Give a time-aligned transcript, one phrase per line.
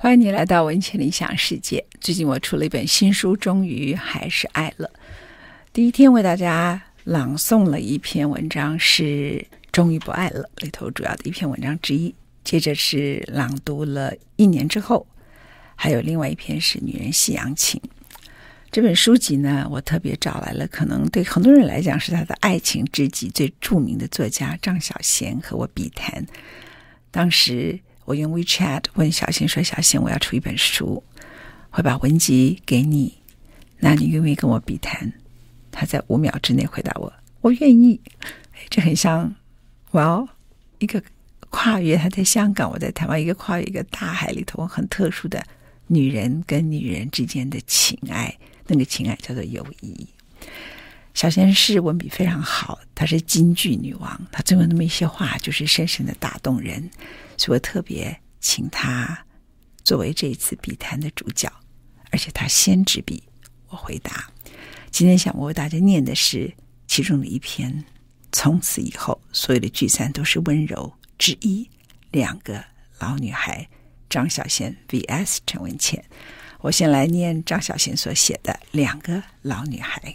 [0.00, 1.84] 欢迎你来到文倩理想世界。
[2.00, 4.88] 最近我出了一本新书，终于还是爱了。
[5.72, 9.02] 第一天为大家朗诵了一篇文章，是
[9.72, 12.14] 《终于不爱了》里头主要的一篇文章之一。
[12.44, 15.04] 接着是朗读了一年之后，
[15.74, 17.80] 还有另外一篇是《女人夕阳情》。
[18.70, 26.24] 这本书籍呢，我特别找来了，可能对很多人来讲是他的爱情知己最著名的作家张小娴和我笔谈。
[27.10, 27.80] 当时。
[28.08, 31.04] 我用 WeChat 问小新说：“小新，我要出一本书，
[31.68, 33.18] 会把文集给你，
[33.80, 35.12] 那你愿不愿意跟我笔谈？”
[35.70, 38.00] 他在五秒之内回答我：“我愿意。”
[38.70, 39.36] 这很像，
[39.90, 40.26] 哇哦，
[40.78, 41.02] 一个
[41.50, 45.44] 跨越他在香港，我在台湾，一个跨越一个大海里头很特殊的
[45.86, 48.34] 女人跟女人之间的情爱，
[48.66, 50.08] 那个情爱叫做友谊。
[51.12, 56.88] 小贤是文笔非常好，她是京剧女王，她最后那么一些话，就是深深的打动人。
[57.38, 59.24] 所以我特别请他
[59.84, 61.50] 作为这一次笔谈的主角，
[62.10, 63.22] 而且他先执笔，
[63.68, 64.30] 我回答。
[64.90, 66.52] 今天想我为大家念的是
[66.86, 67.84] 其中的一篇。
[68.30, 71.66] 从此以后，所有的聚散都是温柔之一。
[72.10, 72.62] 两个
[72.98, 73.66] 老女孩，
[74.10, 76.04] 张小娴 vs 陈文茜。
[76.60, 80.14] 我先来念张小娴所写的《两个老女孩》。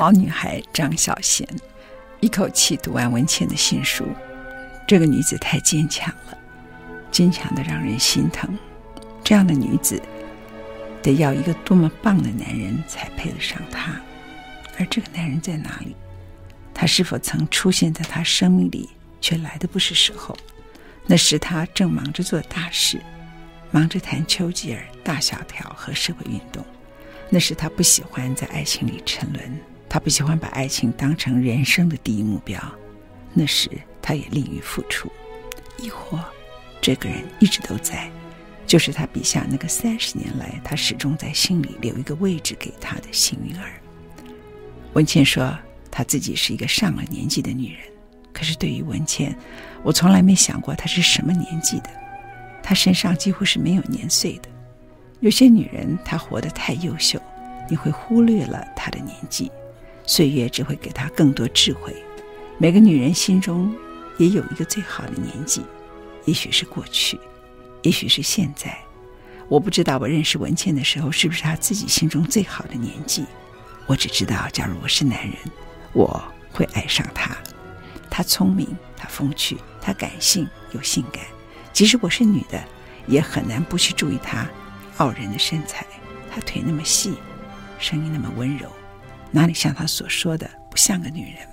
[0.00, 1.46] 好女孩张小娴，
[2.20, 4.08] 一口气读完文茜的新书。
[4.88, 6.38] 这个女子太坚强了，
[7.10, 8.58] 坚强的让人心疼。
[9.22, 10.00] 这样的女子，
[11.02, 14.00] 得要一个多么棒的男人才配得上她。
[14.78, 15.94] 而这个男人在哪里？
[16.72, 18.88] 他是否曾出现在她生命里，
[19.20, 20.34] 却来的不是时候？
[21.04, 22.98] 那时他正忙着做大事，
[23.70, 26.64] 忙着谈丘吉尔大萧条和社会运动。
[27.28, 32.58] 那时他不喜欢在爱情里沉沦，他不喜欢把爱情当成人生的第一目标。
[33.34, 33.68] 那时
[34.00, 35.10] 他也吝于付出，
[35.76, 36.18] 亦或
[36.80, 38.10] 这个人一直都在，
[38.66, 43.72] 就是他笔下那个三十年来他始终在心里留一个位置给他的幸运儿。
[44.94, 45.52] 文茜说
[45.90, 47.82] 她自己是一个上了年纪的女人，
[48.32, 49.36] 可是对于文茜，
[49.82, 51.90] 我从来没想过她是什么年纪的，
[52.62, 54.48] 她身上几乎是没有年岁的。
[55.20, 57.20] 有些女人，她活得太优秀，
[57.68, 59.50] 你会忽略了她的年纪，
[60.06, 61.94] 岁月只会给她更多智慧。
[62.58, 63.74] 每个女人心中
[64.18, 65.62] 也有一个最好的年纪，
[66.24, 67.18] 也许是过去，
[67.82, 68.76] 也许是现在。
[69.48, 73.24] 我不知道我认识文茜的时候是不是她自己心中最好的年纪。
[73.86, 75.34] 我只知道，假如我是男人，
[75.92, 76.22] 我
[76.52, 77.36] 会爱上她。
[78.08, 81.24] 她聪明，她风趣，她感性又性感。
[81.72, 82.62] 即使我是女的，
[83.06, 84.46] 也很难不去注意她。
[84.98, 85.86] 傲人的身材，
[86.30, 87.14] 她腿那么细，
[87.78, 88.70] 声音那么温柔，
[89.30, 91.46] 哪里像她所说的不像个女人？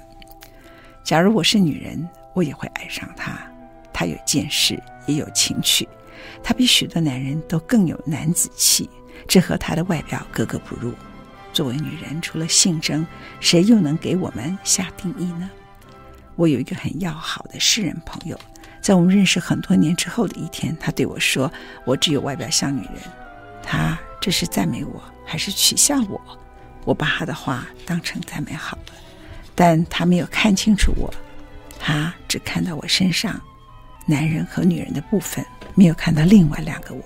[1.04, 3.40] 假如我是女人，我也会爱上她。
[3.94, 5.88] 她有见识，也有情趣，
[6.44, 8.90] 她比许多男人都更有男子气，
[9.28, 10.94] 这和她的外表格格不入。
[11.54, 13.06] 作为女人，除了性征，
[13.40, 15.50] 谁又能给我们下定义呢？
[16.36, 18.40] 我有一个很要好的诗人朋友，
[18.82, 21.52] 在我们认识很多年之后的一天，他对我说
[21.84, 23.02] ：“我只有外表像女人。”
[23.64, 26.22] 他这是赞美我还是取笑我？
[26.88, 28.94] 我把他的话当成赞美好了，
[29.54, 31.14] 但他没有看清楚我，
[31.78, 33.40] 他只看到我身上
[34.06, 35.46] 男人和女人的部分，
[35.76, 37.04] 没有看到另外两个我。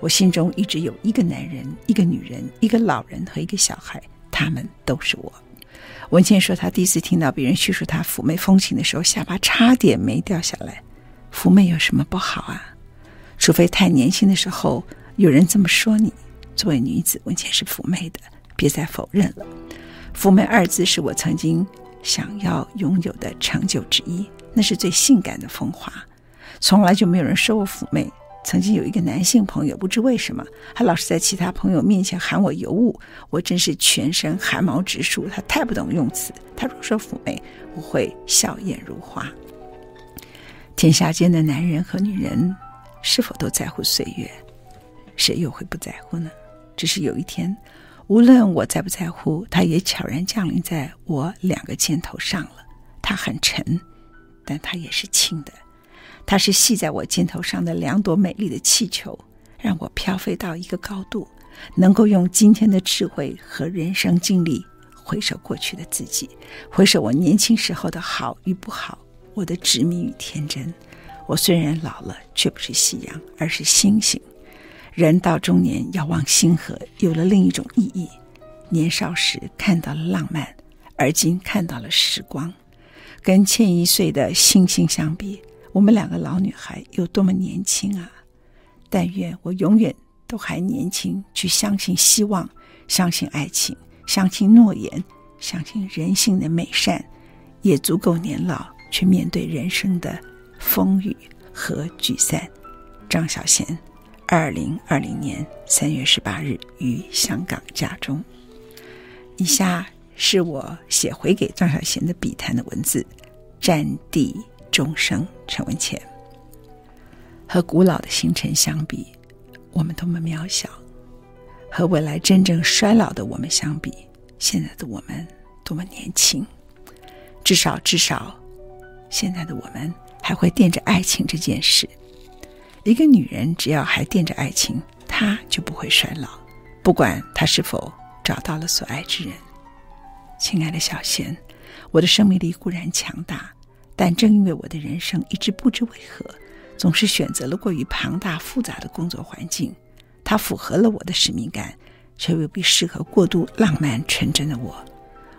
[0.00, 4.02] 我心中一直有一个男人、一个女人、一个老人和一个小孩，
[4.32, 5.32] 他们都是我。
[6.10, 10.82] 文茜说，她第一次听到别人叙述她妩媚风情的时候，下巴差点没掉下来。
[11.32, 12.74] 妩媚有什么不好啊？
[13.38, 14.84] 除非太年轻的时候
[15.14, 16.12] 有人这么说你。
[16.56, 18.20] 作为女子，文茜是妩媚的，
[18.56, 19.46] 别再否认了。
[20.14, 21.66] 妩媚二字是我曾经
[22.02, 25.92] 想要拥有的成就之一，那是最性感的风华。
[26.60, 28.10] 从来就没有人说我妩媚。
[28.46, 32.94] 曾经有一个男性朋友，不知为什么，他老是在其他朋友面前喊我尤物，
[33.30, 35.26] 我真是全身汗毛直竖。
[35.30, 37.42] 他太不懂用词，他若说妩媚，
[37.74, 39.26] 我会笑靥如花。
[40.76, 42.54] 天下间的男人和女人，
[43.00, 44.30] 是否都在乎岁月？
[45.16, 46.30] 谁又会不在乎呢？
[46.76, 47.56] 只是有一天，
[48.06, 52.56] 无论我在不在乎，它也悄然降临在我两个肩头上了。
[53.00, 53.80] 它很沉，
[54.44, 55.52] 但它也是轻的。
[56.26, 59.18] 它是系在我肩头上的两朵美丽的气球，
[59.58, 61.26] 让我飘飞到一个高度，
[61.74, 64.64] 能够用今天的智慧和人生经历
[64.94, 66.28] 回首过去的自己，
[66.70, 68.98] 回首我年轻时候的好与不好，
[69.32, 70.72] 我的执迷与天真。
[71.26, 74.20] 我虽然老了，却不是夕阳，而是星星。
[74.94, 78.08] 人到中年，要望星河，有了另一种意义。
[78.68, 80.46] 年少时看到了浪漫，
[80.96, 82.52] 而今看到了时光。
[83.20, 85.42] 跟千一岁的星星相比。
[85.72, 88.08] 我们两个老女孩有多么年轻啊！
[88.88, 89.92] 但愿我永远
[90.28, 92.48] 都还年轻，去相信希望，
[92.86, 93.76] 相信爱情，
[94.06, 95.02] 相信诺言，
[95.40, 97.04] 相信人性的美善，
[97.62, 100.16] 也足够年老去面对人生的
[100.60, 101.16] 风雨
[101.52, 102.48] 和聚散。
[103.08, 103.66] 张小娴，
[104.26, 108.22] 二零二零年三月十八日于香港家中。
[109.36, 109.86] 以下
[110.16, 113.06] 是我写回给张小娴的笔谈的文字，
[113.60, 114.34] 战地。
[114.70, 116.02] 终生，陈文茜。
[117.48, 119.06] 和古老的星辰相比，
[119.70, 120.68] 我们多么渺小；
[121.70, 123.94] 和未来真正衰老的我们相比，
[124.40, 125.24] 现在的我们
[125.64, 126.44] 多么年轻。
[127.44, 128.36] 至少，至少，
[129.08, 131.88] 现在的我们还会惦着爱情这件事。
[132.84, 136.28] 一个女人只要还惦着爱情，她就不会衰老，
[136.82, 137.90] 不管她是否
[138.22, 139.32] 找到了所爱之人。
[140.38, 141.34] 亲爱的小贤，
[141.90, 143.50] 我的生命力固然强大。
[143.96, 146.26] 但正因为我的人生一直不知为何，
[146.76, 149.74] 总是选择了过于庞大复杂的工作环境，
[150.22, 151.72] 它符合了我的使命感，
[152.18, 154.84] 却未必适合过度浪漫纯真的我。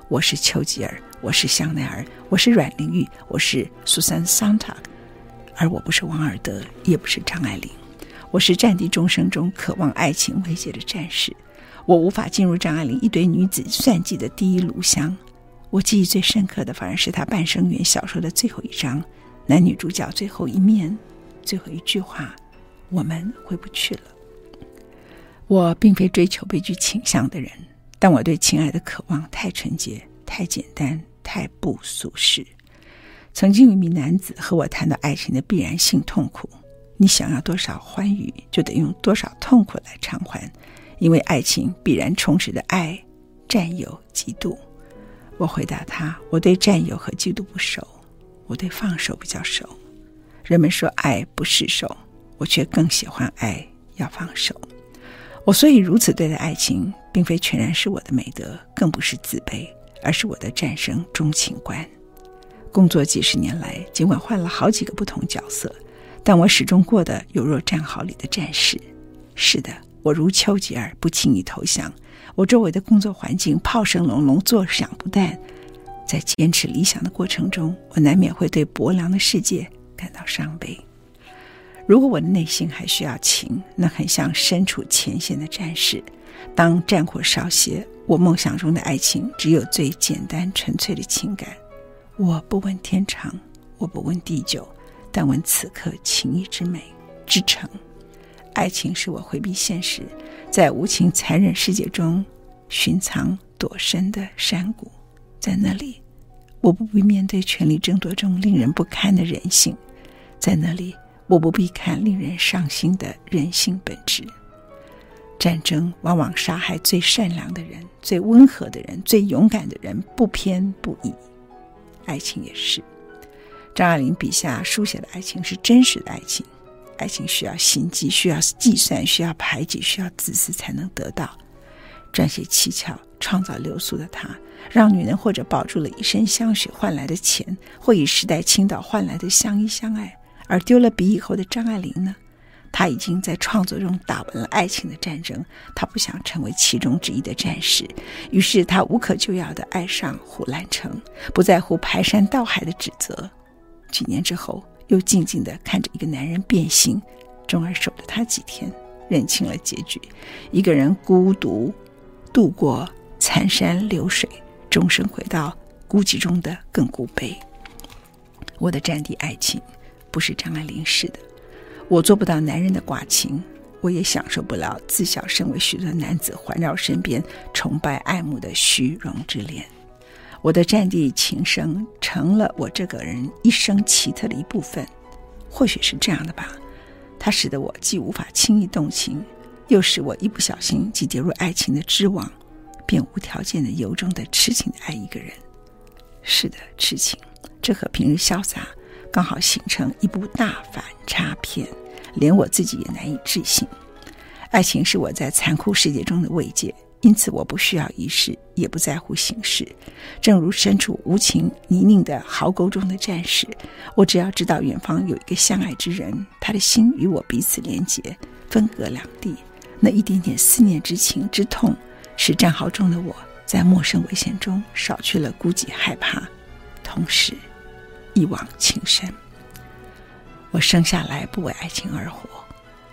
[0.08, 4.76] 我是丘吉尔，我是香奈儿，我是阮玲玉，我是苏珊·桑塔，
[5.58, 7.70] 而我不是王尔德，也不是张爱玲。
[8.32, 11.36] 我是战地钟声中渴望爱情慰藉的战士，
[11.86, 15.16] 我无法进入张爱玲一堆女子算计的第一炉香。
[15.70, 19.04] 我记忆最深刻的，反而是她《半生缘》小说的最后一章，
[19.46, 20.98] 男女主角最后一面，
[21.42, 22.36] 最后一句话
[22.90, 24.02] ：“我们回不去了。”
[25.48, 27.50] 我并非追求悲剧倾向的人，
[28.00, 32.46] 但我对情爱的渴望太纯洁、太简单、太不俗世。
[33.36, 36.50] 曾经有一名男子和我谈到爱情的必然性痛苦：
[36.96, 40.50] 你想要多少欢愉，就得用多少痛苦来偿还，
[41.00, 42.98] 因为爱情必然充斥着爱、
[43.50, 44.58] 占有、嫉妒。
[45.38, 47.86] 我回答他：“我对占有和嫉妒不熟，
[48.48, 49.68] 我对放手比较熟。
[50.46, 51.94] 人们说爱不释手，
[52.38, 53.68] 我却更喜欢爱
[53.98, 54.56] 要放手。
[55.44, 59.68] 我所以如此对待爱情，并非全然是我的美德，更不是自卑，
[60.02, 61.86] 而是我的战胜钟情观。
[62.76, 65.74] 工作几十年来，尽管换了好几个不同角色，
[66.26, 68.78] 但我始终过得犹若战壕里的战士。
[69.34, 71.90] 是的，我如丘吉尔，不轻易投降。”
[72.36, 75.40] 我周围的工作环境炮声隆隆，作响不断。
[76.06, 79.66] 在坚持理想的过程中，我难免会对薄凉的世界
[79.96, 80.78] 感到伤悲。
[81.88, 86.04] 如果我的内心还需要情，那很像身处前线的战士。
[86.54, 91.48] 当战火稍歇，我梦想中的爱情只有最简单纯粹的情感。
[92.18, 93.38] 我不问天长，
[93.78, 94.66] 我不问地久，
[95.12, 96.82] 但问此刻情谊之美
[97.26, 97.70] 之诚。
[98.54, 100.04] 爱情是我回避现实。
[100.50, 102.24] 在无情残忍世界中
[102.70, 104.90] 寻藏躲身的山谷，
[105.42, 106.02] 在那里，
[106.62, 109.76] 我不必面对权力争夺中令人不堪的人性，
[110.40, 110.96] 在那里，
[111.28, 114.24] 我不必看令人伤心的人性本质。
[115.38, 121.14] 战争往往杀害最善良的人、最温和的人、最勇敢的人，不偏不倚。
[122.06, 122.84] 爱情也是，
[123.74, 126.46] 张爱玲笔下书写的爱情是真实的爱情。
[126.98, 131.30] 爱情需要心机，需要计算，需要排挤，需要自私才能得到。
[132.14, 134.30] 撰写七巧，创造流苏的他，
[134.72, 137.46] 让女人或者保住了以身相许换来的钱，
[137.78, 142.16] 或以时代倾倒换来的相依相爱，而丢了笔以后的张爱玲呢？
[142.78, 145.42] 他已经在创作中打完了爱情的战争，
[145.74, 147.88] 他不想成为其中之一的战士，
[148.32, 150.92] 于是他无可救药地爱上胡兰成，
[151.34, 153.30] 不在乎排山倒海的指责。
[153.92, 157.02] 几年之后，又静静地看着一个男人变心，
[157.48, 158.70] 终而守了他几天，
[159.08, 160.02] 认清了结局：
[160.52, 161.74] 一个人孤独
[162.34, 162.86] 度过
[163.20, 164.30] 残山流水，
[164.70, 167.34] 终生回到孤寂中的亘古碑。
[168.58, 169.62] 我的战地爱情，
[170.12, 171.20] 不是张爱玲式的。
[171.88, 173.42] 我做不到男人的寡情，
[173.80, 177.24] 我也享受不了自小身为许多男子环绕身边
[177.54, 179.64] 崇拜爱慕的虚荣之恋。
[180.42, 184.88] 我的战地情深成了我这个人一生奇特的一部分，
[185.50, 186.52] 或许是这样的吧。
[187.20, 189.24] 它使得我既无法轻易动情，
[189.68, 192.32] 又使我一不小心即跌入爱情的织网，
[192.86, 195.32] 便无条件的由衷的痴情的爱一个人。
[196.24, 197.20] 是的，痴情，
[197.62, 198.68] 这和平日潇洒。
[199.16, 201.66] 刚好形成一部大反差片，
[202.16, 203.66] 连我自己也难以置信。
[204.52, 209.66] 爱情是我在残酷世界中的慰藉，因此我不需要仪式，也不在乎形式。
[210.20, 213.48] 正如身处无情泥泞的壕沟中的战士，
[213.96, 218.18] 我只要知道远方有一个相爱之人，他的心与我彼此连结，
[218.50, 219.34] 分隔两地。
[219.80, 221.74] 那一点点思念之情之痛，
[222.18, 226.22] 使战壕中的我在陌生危险中少去了孤寂害怕，
[226.84, 227.34] 同时。
[228.16, 229.08] 一往情深。
[230.50, 232.28] 我生下来不为爱情而活，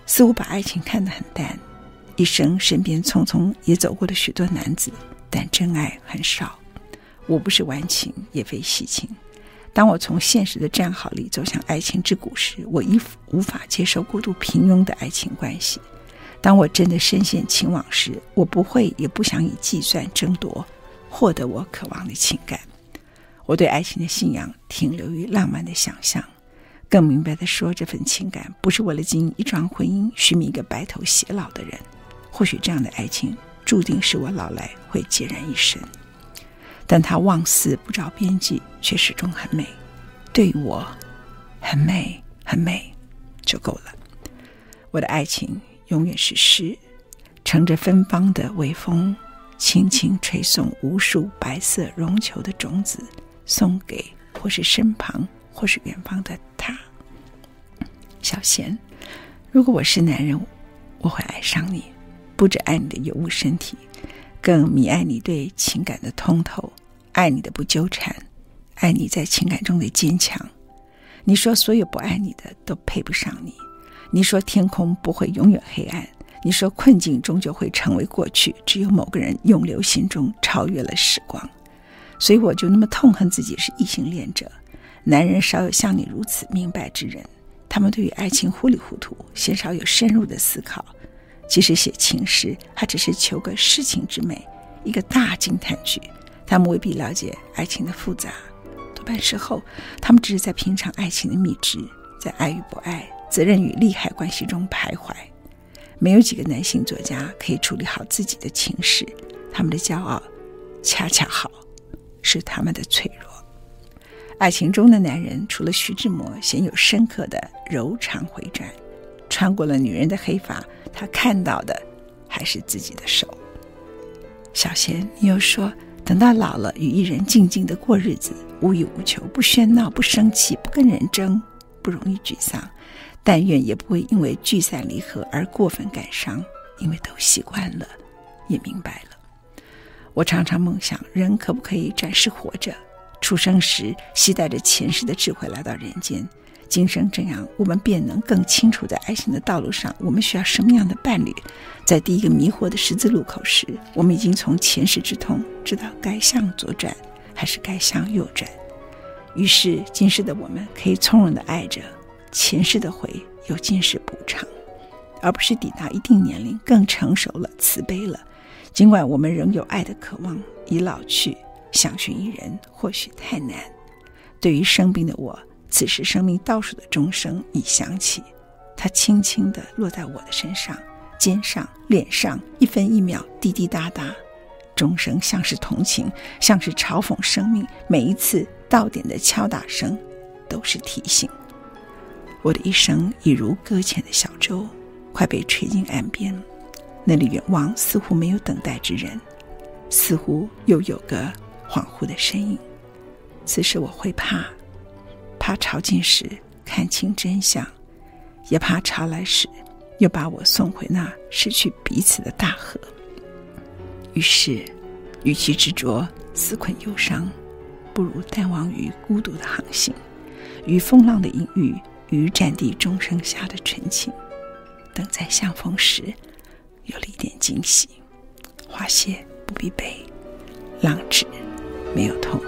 [0.04, 1.58] 似乎把爱情看得很淡。
[2.16, 4.92] 一生身边匆匆也走过了许多男子，
[5.30, 6.58] 但真爱很少。
[7.26, 9.08] 我不是顽情，也非喜情。
[9.72, 15.80] 当我从现实的战壕里走向爱情之谷时，我已无法接受过度平庸的爱情关系。
[16.42, 20.66] 当我真的深陷情网时，我不会也不想以计算争夺
[21.08, 22.58] 获得我渴望的情感。
[23.46, 26.22] 我对爱情的信仰停留于浪漫的想象，
[26.88, 31.78] 更明白地说，这份情感不是为了经营一桩婚姻，寻觅一个白头偕老的人。
[32.30, 35.80] 或许这样的爱情注定是我老来会孑然一身，
[36.86, 39.66] 但它望似不着边际，却始终很美。
[40.32, 40.86] 对我，
[41.60, 42.94] 很美，很美，
[43.42, 43.92] 就够了。
[44.90, 46.76] 我的爱情永远是诗，
[47.44, 49.14] 乘着芬芳的微风，
[49.58, 52.98] 轻轻吹送无数白色绒球的种子。
[53.44, 54.04] 送给
[54.40, 56.78] 或是身旁或是远方的他，
[58.20, 58.76] 小贤，
[59.50, 60.40] 如果我是男人，
[60.98, 61.84] 我会爱上你，
[62.36, 63.76] 不止爱你的尤物身体，
[64.40, 66.72] 更迷爱你对情感的通透，
[67.12, 68.14] 爱你的不纠缠，
[68.76, 70.40] 爱你在情感中的坚强。
[71.24, 73.54] 你说所有不爱你的都配不上你，
[74.10, 76.08] 你说天空不会永远黑暗，
[76.42, 81.48] 你说困境终究会成为过去，只有某个人永留心中，超越了时光。
[82.22, 84.48] 所以我就那么痛恨自己是异性恋者。
[85.02, 87.20] 男人少有像你如此明白之人，
[87.68, 90.84] 他们对于爱情糊里糊涂，鲜少有深入的思考。
[91.48, 94.40] 即使写情诗，还只是求个诗情之美，
[94.84, 96.00] 一个大惊叹句。
[96.46, 98.30] 他们未必了解爱情的复杂，
[98.94, 99.60] 多半时候，
[100.00, 101.80] 他们只是在品尝爱情的蜜汁，
[102.20, 105.12] 在爱与不爱、责任与利害关系中徘徊。
[105.98, 109.04] 没有几个男性作家可以处理好自己的情史，
[109.52, 110.22] 他们的骄傲，
[110.84, 111.50] 恰恰好。
[112.22, 113.28] 是他们的脆弱。
[114.38, 117.38] 爱情中的男人，除了徐志摩，鲜有深刻的
[117.70, 118.68] 柔肠回转。
[119.28, 120.62] 穿过了女人的黑发，
[120.92, 121.80] 他看到的
[122.28, 123.26] 还是自己的手。
[124.52, 125.72] 小贤，你又说，
[126.04, 131.40] 等到老了，与一人静静的过日子，无欲无求，不喧闹，不生气，不跟人争，
[131.80, 132.62] 不容易沮丧。
[133.22, 136.44] 但愿也不会因为聚散离合而过分感伤，
[136.78, 137.86] 因为都习惯了，
[138.48, 139.11] 也明白了。
[140.14, 142.74] 我常常梦想，人可不可以暂时活着？
[143.20, 146.28] 出生时携带着前世的智慧来到人间，
[146.68, 151.32] 今生这样，我们便能更清楚在爱情的道路上，我们需要什么样的伴侣？
[151.86, 156.94] 在第一个迷惑的十字路口时，我们已经从前世之痛知道该向左转
[157.34, 158.50] 还是该向右转。
[159.34, 161.80] 于是，今世的我们可以从容地爱着，
[162.32, 163.08] 前世的悔
[163.46, 164.46] 由今世补偿，
[165.22, 168.18] 而不是抵达一定年龄更成熟了、慈悲了。
[168.72, 171.36] 尽管我们仍有爱的渴望，已老去，
[171.72, 173.56] 想寻一人或许太难。
[174.40, 175.38] 对于生病的我，
[175.68, 178.22] 此时生命倒数的钟声已响起，
[178.76, 180.76] 它轻轻地落在我的身上、
[181.18, 184.14] 肩上、脸上，一分一秒，滴滴答答。
[184.74, 186.10] 钟声像是同情，
[186.40, 187.66] 像是嘲讽生命。
[187.86, 189.98] 每一次到点的敲打声，
[190.48, 191.28] 都是提醒。
[192.40, 194.66] 我的一生已如搁浅的小舟，
[195.12, 196.42] 快被吹进岸边。
[197.04, 199.20] 那里远望似乎没有等待之人，
[199.90, 201.32] 似乎又有个
[201.68, 202.58] 恍惚的身影。
[203.44, 204.44] 此时我会怕，
[205.38, 206.24] 怕潮尽时
[206.64, 207.66] 看清真相，
[208.48, 209.48] 也怕潮来时
[209.98, 212.78] 又把我送回那失去彼此的大河。
[214.14, 214.64] 于是，
[215.24, 217.28] 与其执着死困忧伤，
[217.92, 219.92] 不如淡忘于孤独的航行，
[220.66, 221.74] 于风浪的隐喻，
[222.10, 224.12] 于战地钟声下的纯情。
[224.94, 226.12] 等在相逢时，
[226.86, 227.88] 有了一点惊喜。
[228.68, 230.04] 花谢不必悲，
[230.80, 231.26] 浪止
[231.94, 232.40] 没有痛。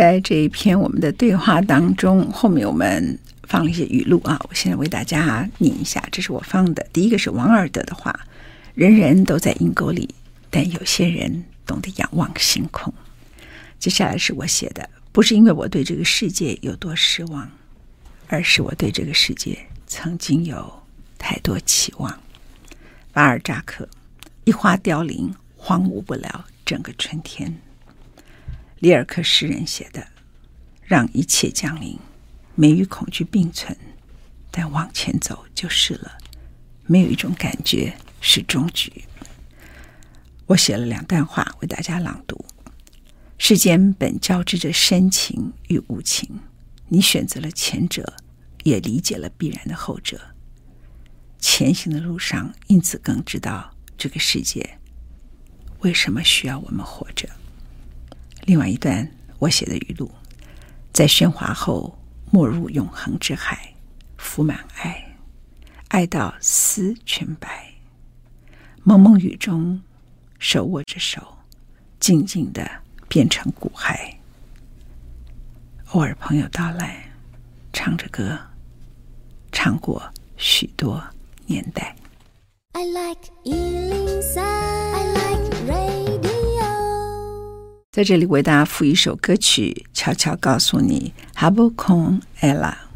[0.00, 6.02] 在这一篇我们的对话当中，后面我们放了一些语录啊，我现在为大家念一下。
[6.10, 8.18] 这是我放的，第一个是王尔德的话
[8.72, 10.08] ：“人人都在阴沟里，
[10.48, 12.90] 但有些人懂得仰望星空。”
[13.78, 17.46] 接下来是我写的，不是因为我对这个世界有多失望，
[18.28, 20.82] 而是我对这个世界曾经有
[21.18, 22.18] 太多期望。
[23.12, 23.86] 巴尔扎克
[24.44, 27.54] ：“一花凋零，荒芜不了整个春天。”
[28.80, 30.06] 里尔克诗人写的
[30.82, 31.98] ：“让一切降临，
[32.54, 33.76] 美与恐惧并存，
[34.50, 36.16] 但往前走就是了。
[36.86, 38.90] 没有一种感觉是终局。”
[40.46, 42.42] 我写了两段话为大家朗读
[43.36, 46.40] ：“世间本交织着深情与无情，
[46.88, 48.14] 你选择了前者，
[48.64, 50.18] 也理解了必然的后者。
[51.38, 54.78] 前行的路上，因此更知道这个世界
[55.80, 57.28] 为什么需要我们活着。”
[58.50, 59.08] 另外一段
[59.38, 60.10] 我写的语录，
[60.92, 61.96] 在喧哗后
[62.32, 63.72] 没入永恒之海，
[64.16, 65.16] 浮满爱，
[65.86, 67.72] 爱到丝全白。
[68.82, 69.80] 蒙蒙雨中，
[70.40, 71.38] 手握着手，
[72.00, 72.68] 静静的
[73.06, 74.14] 变成骨骸。
[75.92, 77.08] 偶尔朋友到来，
[77.72, 78.36] 唱着歌，
[79.52, 80.02] 唱过
[80.36, 81.00] 许多
[81.46, 81.94] 年代。
[82.72, 83.30] I like
[88.00, 92.89] 在这里为大家附一首歌曲，悄悄告诉你：Habbu con ella。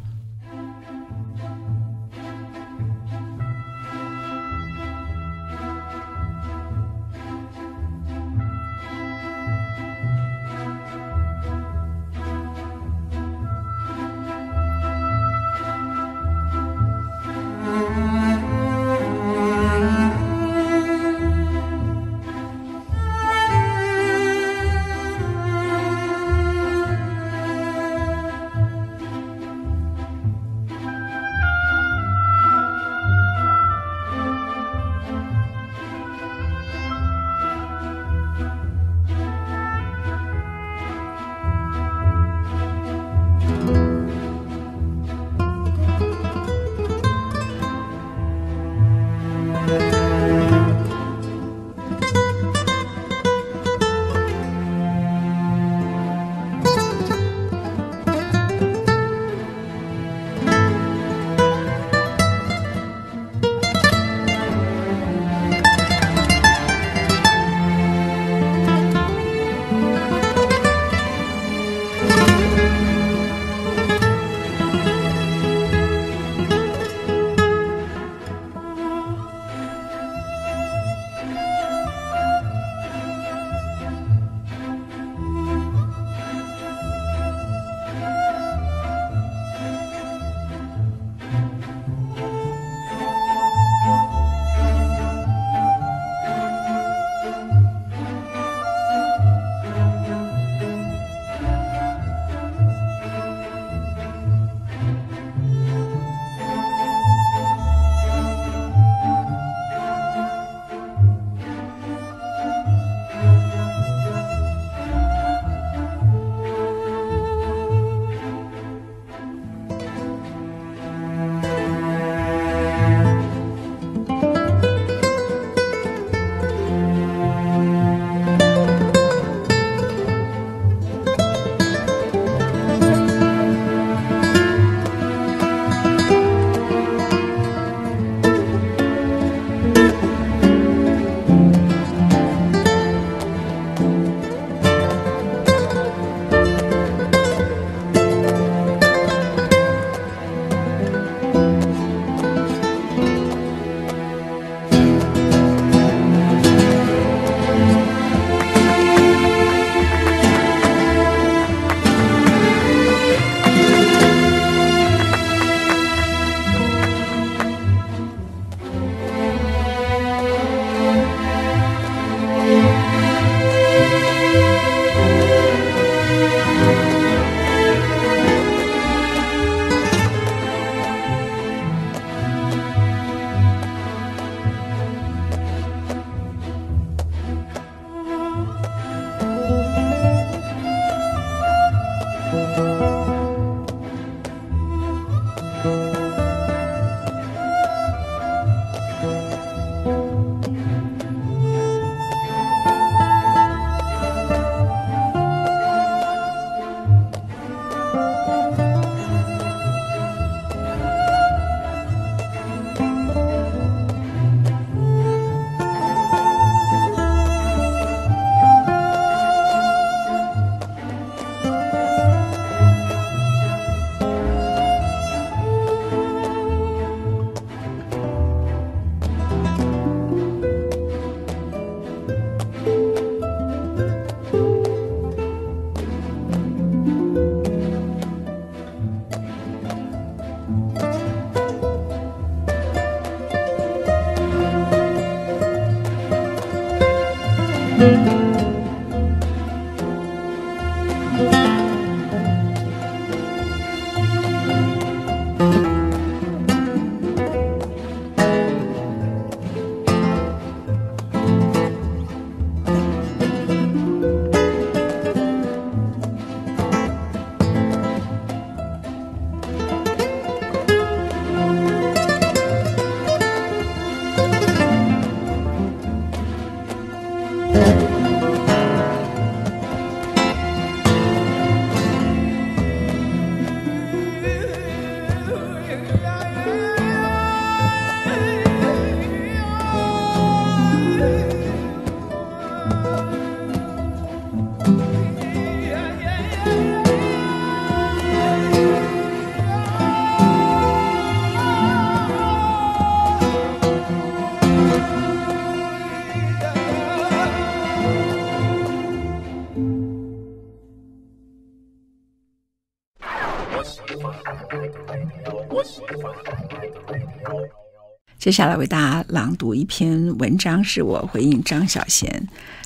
[318.24, 322.08] 接下来为大家朗读一篇文章，是我回应张小娴。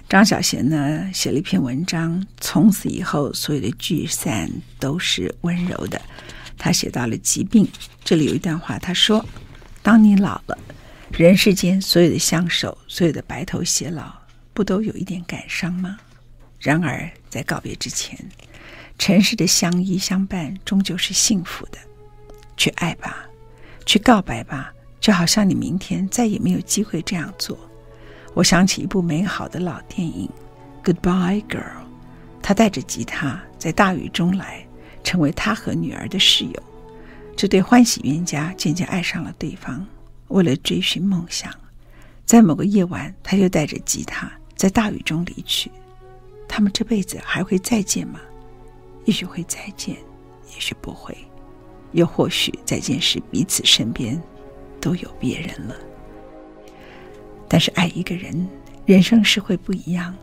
[0.09, 6.01] 张小娴呢写了一篇文章，从此以后所有的聚散都是温柔的。
[6.57, 7.69] 他写到了疾病，
[8.05, 9.27] 这里有一段话，他说
[9.83, 10.57] ：“当你老了，
[11.11, 14.13] 人世间所有的相守，所有的白头偕老，
[14.55, 15.99] 不都有一点感伤吗？
[16.61, 18.17] 然而在告别之前，
[18.97, 21.79] 尘世的相依相伴终究是幸福的。
[22.57, 23.27] 去爱吧，
[23.85, 27.59] 去告白吧，就好像你明天再也没有机会这样做。”
[28.35, 30.29] 我想起一部美好的老电影
[30.87, 31.59] 《Goodbye Girl》，
[32.43, 34.65] 他带着吉他在大雨中来。
[35.05, 36.63] 成为他和女儿的室友，
[37.35, 39.87] 这对欢喜冤家渐渐爱上了对方。
[40.27, 41.51] 为了追寻梦想，
[42.27, 45.71] 在某个夜晚，他就带着吉他在大雨中离去。
[46.47, 48.21] 他们这辈子还会再见吗？
[49.07, 49.95] 也许会再见，
[50.53, 51.17] 也许不会，
[51.93, 54.21] 又或许再见是彼此身边
[54.89, 55.77] 都有别人了。
[57.47, 58.49] 但是爱一个人，
[58.87, 60.15] 人生是会不一样。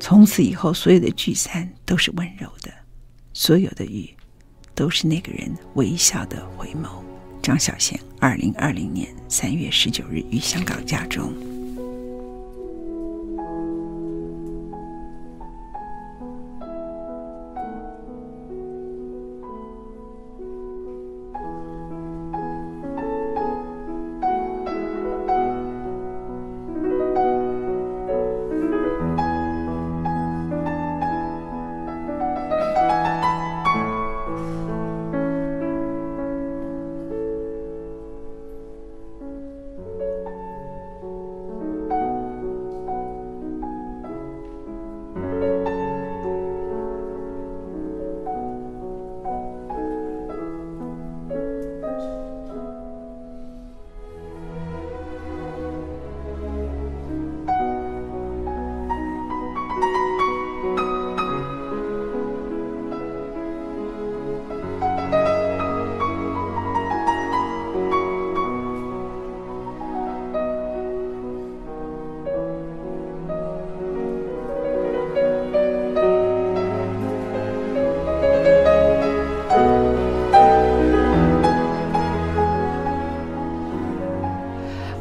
[0.00, 2.72] 从此以后，所有的聚散都是温柔的，
[3.32, 4.12] 所有的雨。
[4.74, 7.02] 都是那个人微笑的回眸。
[7.42, 11.32] 张小娴，二零二零年三月十九日于香港家中。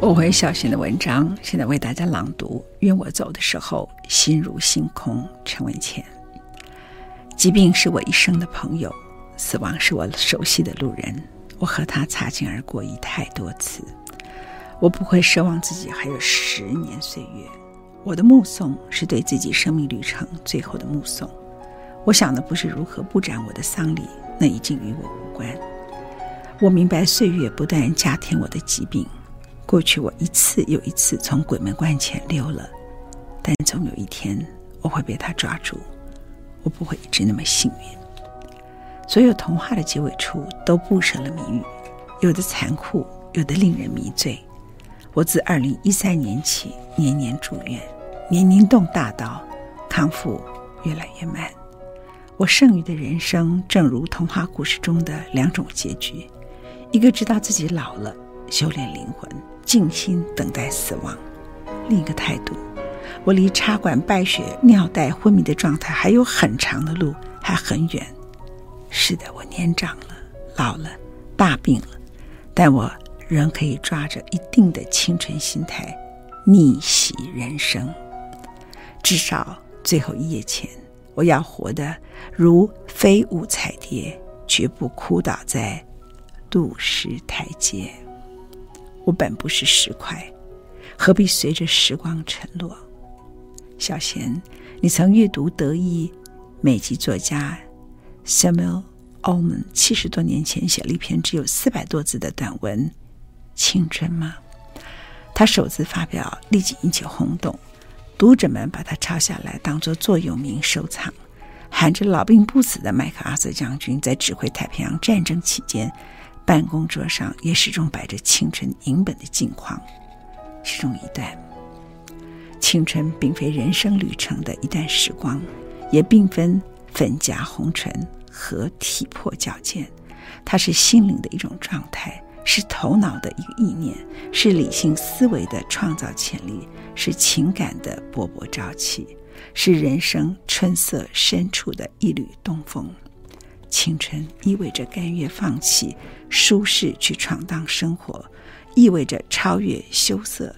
[0.07, 2.63] 我回小心的文章，现在为大家朗读。
[2.79, 5.27] 愿我走的时候，心如星空。
[5.43, 6.01] 陈文茜。
[7.35, 8.89] 疾病是我一生的朋友，
[9.35, 11.21] 死亡是我熟悉的路人。
[11.59, 13.83] 我和他擦肩而过已太多次。
[14.79, 17.43] 我不会奢望自己还有十年岁月。
[18.05, 21.29] 我的目送是对自己生命旅程最后的目送。
[22.05, 24.03] 我想的不是如何布展我的丧礼，
[24.39, 25.53] 那已经与我无关。
[26.61, 29.05] 我明白岁月不断加添我的疾病。
[29.67, 32.69] 过去我一次又一次从鬼门关前溜了，
[33.43, 34.43] 但总有一天
[34.81, 35.77] 我会被他抓住。
[36.63, 37.97] 我不会一直那么幸运。
[39.09, 41.61] 所有童话的结尾处都布设了谜语，
[42.21, 44.39] 有的残酷，有的令人迷醉。
[45.13, 47.81] 我自二零一三年起年年住院，
[48.29, 49.41] 年年动大刀，
[49.89, 50.41] 康复
[50.83, 51.51] 越来越慢。
[52.37, 56.25] 我剩余的人生正如童话故事中的两种结局：
[56.91, 58.15] 一个知道自己老了，
[58.49, 59.29] 修炼灵魂。
[59.67, 61.15] 静心等待死亡。
[61.89, 62.55] 另一个态度，
[63.25, 68.07] 我离插管败血、尿袋昏迷的状态还有很长的路，还很远。
[68.89, 70.15] 是的，我年长了，
[70.55, 70.89] 老了，
[71.35, 71.87] 大病了，
[72.53, 72.89] 但我
[73.27, 75.93] 仍可以抓着一定的青春心态，
[76.45, 77.93] 逆袭人生。
[79.03, 80.69] 至少最后一夜前，
[81.13, 81.93] 我要活得
[82.33, 85.85] 如飞舞彩蝶，绝不哭倒在
[86.51, 87.91] 路石台阶。
[89.07, 90.21] 我本不是石块，
[90.97, 92.75] 何必随着时光沉落？
[93.77, 94.41] 小贤，
[94.81, 96.11] 你曾阅读德裔
[96.59, 97.57] 美籍作家
[98.25, 98.83] Samuel
[99.21, 102.85] Ullman 七十多年前写了一篇只有四百多字的短文
[103.55, 104.35] 《青春》吗？
[105.33, 107.57] 他首次发表，立即引起轰动，
[108.17, 111.13] 读者们把他抄下来当作座右铭收藏。
[111.69, 115.89] 喊着老兵不死的麦克阿瑟将军在指挥太平洋战争期间。
[116.47, 119.77] 办公桌上也始终摆着青春影本的镜框，
[120.63, 121.27] 其中一段：
[122.57, 125.41] 青春并非人生旅程的一段时光，
[125.91, 126.49] 也并非
[126.93, 127.93] 粉颊红唇
[128.31, 129.91] 和体魄矫健，
[130.45, 133.93] 它是心灵的一种状态，是头脑的一个意念，
[134.31, 139.17] 是理性思维的创造潜力，是情感的勃勃朝气，
[139.53, 142.89] 是人生春色深处的一缕东风。
[143.69, 145.95] 青春意味着甘愿放弃
[146.29, 148.23] 舒适去闯荡生活，
[148.75, 150.55] 意味着超越羞涩、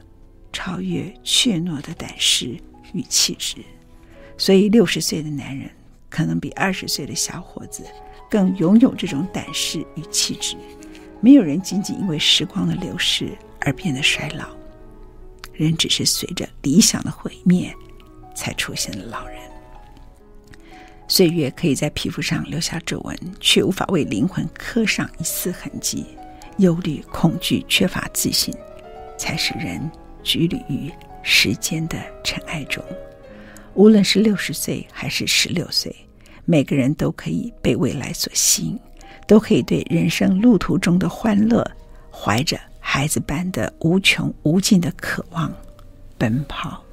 [0.54, 2.58] 超越怯懦的胆识
[2.94, 3.58] 与气质。
[4.38, 5.70] 所以，六十岁的男人
[6.10, 7.84] 可能比二十岁的小伙子
[8.30, 10.56] 更拥有这种胆识与气质。
[11.20, 14.48] 没有人仅仅因为时光的流逝而变得衰老，
[15.52, 17.74] 人只是随着理想的毁灭
[18.34, 19.38] 才出现了老人。
[21.10, 26.06] 岁月可以在皮肤上留下皱纹，却无法为灵魂刻上一丝痕迹。
[26.60, 28.54] 忧虑、恐惧、缺乏自信，
[29.18, 29.90] 才使人
[30.24, 30.92] 局履于
[31.24, 32.84] 时间的尘埃中。
[33.74, 35.96] 无论是六十岁还是十六岁，
[36.46, 38.80] 每个人都可以被未来所吸引，
[39.26, 41.66] 都可以对人生路途中的欢乐，
[42.12, 45.52] 怀着孩子般的无穷无尽的渴望
[46.18, 46.84] 奔跑。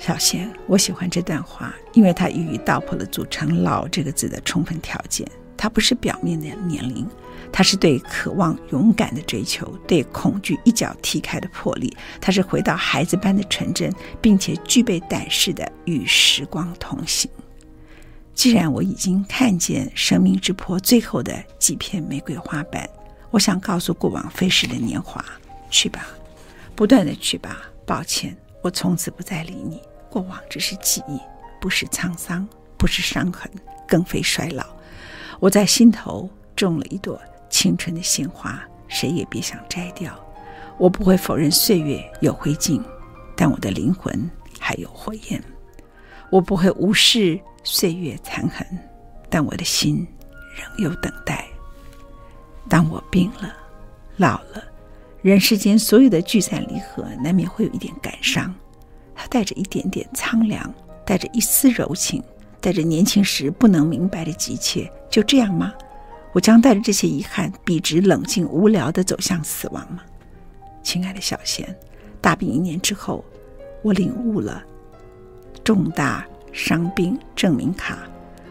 [0.00, 5.30] 小贤，我喜欢这段话，因为它一语道破了组成“老”这个字的充分条件。
[5.58, 7.06] 它不是表面的年龄，
[7.52, 11.94] 它是对渴望勇敢的追求，对恐惧一脚踢开的魄力。
[12.18, 17.30] 它是回到孩子般的纯真，并且具备胆识的与时光同行。
[18.32, 22.88] 既然我已经看见生命之坡最后的几片玫瑰花瓣，
[23.30, 25.22] 我想告诉过往飞逝的年华：
[25.70, 26.06] 去吧，
[26.74, 27.70] 不断地去吧。
[27.84, 29.78] 抱歉，我从此不再理你。
[30.10, 31.18] 过往只是记忆，
[31.60, 32.46] 不是沧桑，
[32.76, 33.50] 不是伤痕，
[33.86, 34.66] 更非衰老。
[35.38, 37.18] 我在心头种了一朵
[37.48, 40.12] 青春的鲜花，谁也别想摘掉。
[40.76, 42.82] 我不会否认岁月有灰烬，
[43.36, 45.42] 但我的灵魂还有火焰。
[46.30, 48.66] 我不会无视岁月残痕，
[49.28, 50.06] 但我的心
[50.56, 51.46] 仍有等待。
[52.68, 53.52] 当我病了，
[54.16, 54.62] 老了，
[55.22, 58.54] 人世间所有的聚散离合，难免会有一点感伤。
[59.20, 60.72] 它带着一点点苍凉，
[61.04, 62.24] 带着一丝柔情，
[62.58, 64.90] 带着年轻时不能明白的急切。
[65.10, 65.74] 就这样吗？
[66.32, 70.02] 我将带着这些遗憾，笔直、冷静、无聊地走向死亡吗？
[70.82, 71.76] 亲爱的小贤，
[72.18, 73.22] 大病一年之后，
[73.82, 74.64] 我领悟了
[75.62, 77.98] 重大伤病证明卡。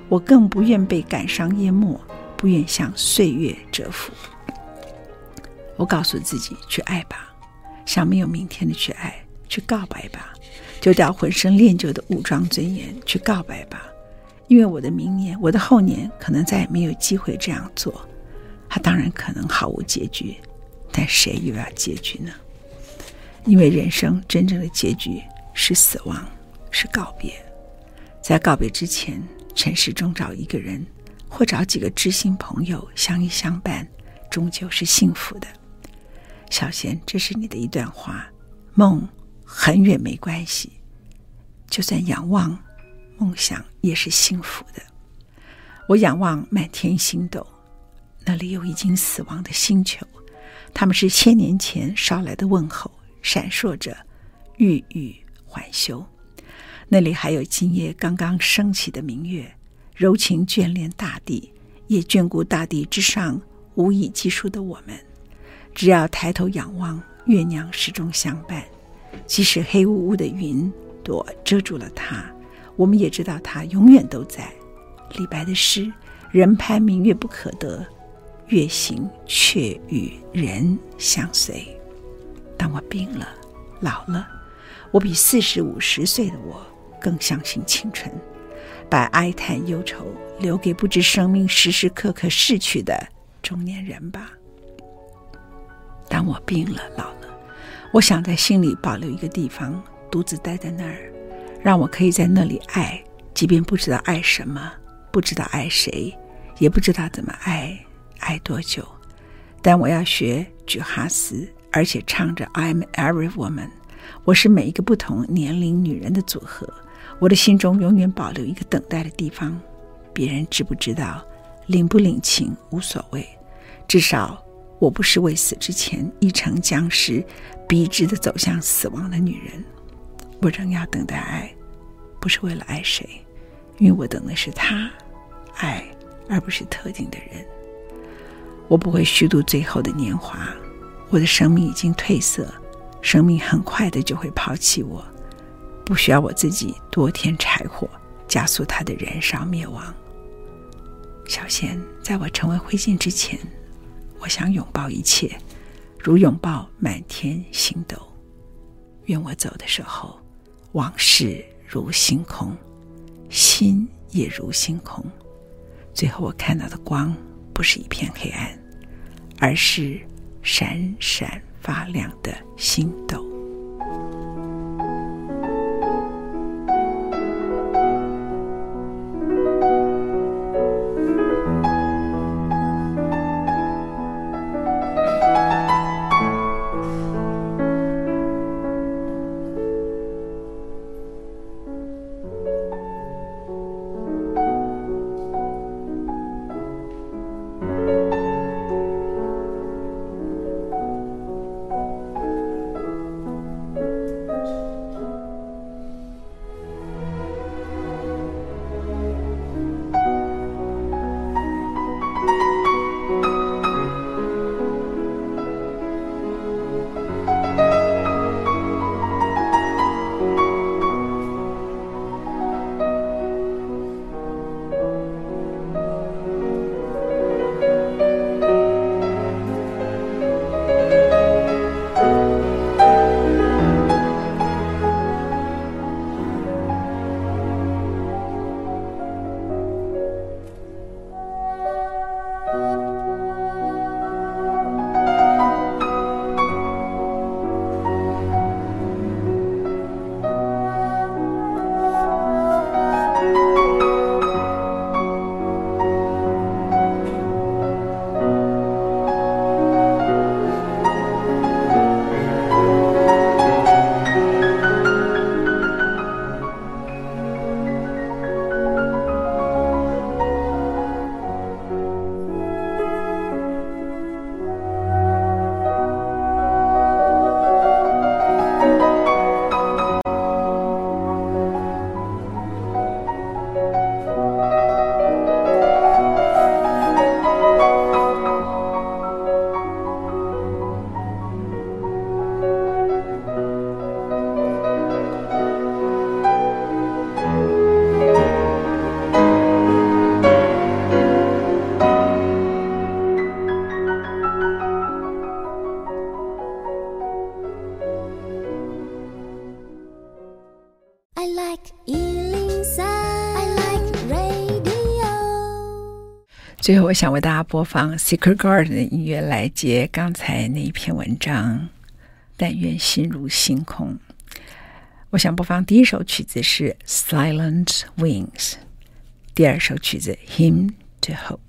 [0.08, 2.00] 我更不愿被感伤淹没，
[2.38, 4.14] 不愿向岁月折服。
[5.78, 7.34] 我告诉自己：去爱吧，
[7.88, 9.16] 像没有明天的去爱。
[9.48, 10.32] 去告白吧，
[10.82, 13.86] 丢掉浑身练就的武装尊严，去告白吧。
[14.48, 18.08] 因为我的明年，我的后年，可能再也没有机会这样做。
[18.68, 20.36] 他当然可能毫无结局，
[20.92, 22.32] 但谁又要结局呢？
[23.46, 25.22] 因为人生真正的结局
[25.54, 26.26] 是死亡，
[26.72, 27.34] 是告别。
[28.22, 29.22] 在告别之前，
[29.56, 30.86] 尘世中找一个人，
[31.28, 33.88] 或找几个知心朋友相依相伴，
[34.30, 35.48] 终究是幸福的。
[36.50, 38.28] 小贤，这是你的一段话，
[38.74, 39.08] 梦。
[39.52, 40.70] 很远没关系，
[41.68, 42.56] 就算仰望
[43.18, 44.82] 梦想也是幸福的。
[45.88, 47.46] 我仰望满天星斗，
[48.24, 50.06] 那里有已经死亡的星球，
[50.72, 52.92] 他们是千年前捎来的问候，
[53.24, 53.98] 闪烁着
[54.58, 55.16] 欲语
[55.48, 56.06] 还休。
[56.88, 59.52] 那里还有今夜刚刚升起的明月，
[59.96, 61.52] 柔情眷恋大地，
[61.88, 63.42] 也眷顾大地之上
[63.74, 64.96] 无以计数的我们。
[65.74, 68.64] 只要抬头仰望，月娘始终相伴。
[69.26, 70.72] 即使黑乌乌的云
[71.04, 72.26] 朵遮住了它，
[72.76, 74.52] 我们也知道它永远都在。
[75.16, 75.92] 李白的诗
[76.32, 77.86] ：“人攀明月不可得，
[78.48, 81.66] 月行却与人相随。”
[82.58, 83.28] 当我病了、
[83.80, 84.28] 老了，
[84.92, 86.62] 我比四十五十岁的我
[87.02, 88.12] 更相信青春。
[88.90, 90.04] 把哀叹忧愁
[90.40, 93.08] 留给不知生命时时刻刻逝去的
[93.44, 94.32] 中年人吧。
[96.10, 97.19] 当我病了、老了。
[97.92, 101.12] 我想在心里保留一个地方，独自待在那儿，
[101.64, 104.72] 让我可以在那里爱，即便不知道爱什么，
[105.12, 106.16] 不知道爱谁，
[106.60, 107.76] 也不知道怎么爱，
[108.20, 108.88] 爱多久。
[109.64, 113.72] 但我要学举哈斯，而且唱着 "I'm every woman"，
[114.24, 116.72] 我是每一个不同年龄女人的组合。
[117.18, 119.60] 我的心中永远保留一个等待的地方，
[120.14, 121.26] 别人知不知道，
[121.66, 123.28] 领不领情无所谓，
[123.88, 124.46] 至少。
[124.80, 127.22] 我不是未死之前一成僵尸，
[127.70, 129.64] 笔直地走向死亡的女人。
[130.42, 131.54] 我仍要等待爱，
[132.20, 133.08] 不是为了爱谁，
[133.78, 134.90] 因为我等的是他，
[135.58, 135.86] 爱
[136.28, 137.46] 而不是特定的人。
[138.68, 140.50] 我不会虚度最后的年华，
[141.10, 142.52] 我的生命已经褪色，
[143.02, 145.06] 生命很快的就会抛弃我，
[145.86, 147.88] 不需要我自己多添柴火，
[148.28, 149.94] 加速它的燃烧灭亡。
[151.28, 153.40] 小贤，在我成为灰烬之前。
[154.22, 155.38] 我想拥抱一切，
[156.00, 157.98] 如拥抱满天星斗。
[159.06, 160.18] 愿我走的时候，
[160.72, 162.56] 往事如星空，
[163.30, 165.04] 心也如星空。
[165.94, 167.14] 最后我看到的光
[167.54, 168.58] 不是一片黑暗，
[169.40, 170.00] 而是
[170.42, 173.26] 闪闪发亮的星斗。
[316.70, 321.68] 最后，我想为大家播放《Secret Garden》的音乐来接刚才那一篇文章。
[322.38, 323.98] 但愿心如星空。
[325.10, 328.30] 我想播放第一首曲子是《Silent Wings》，
[329.34, 330.70] 第二首曲子《Him
[331.02, 331.40] to Hope》。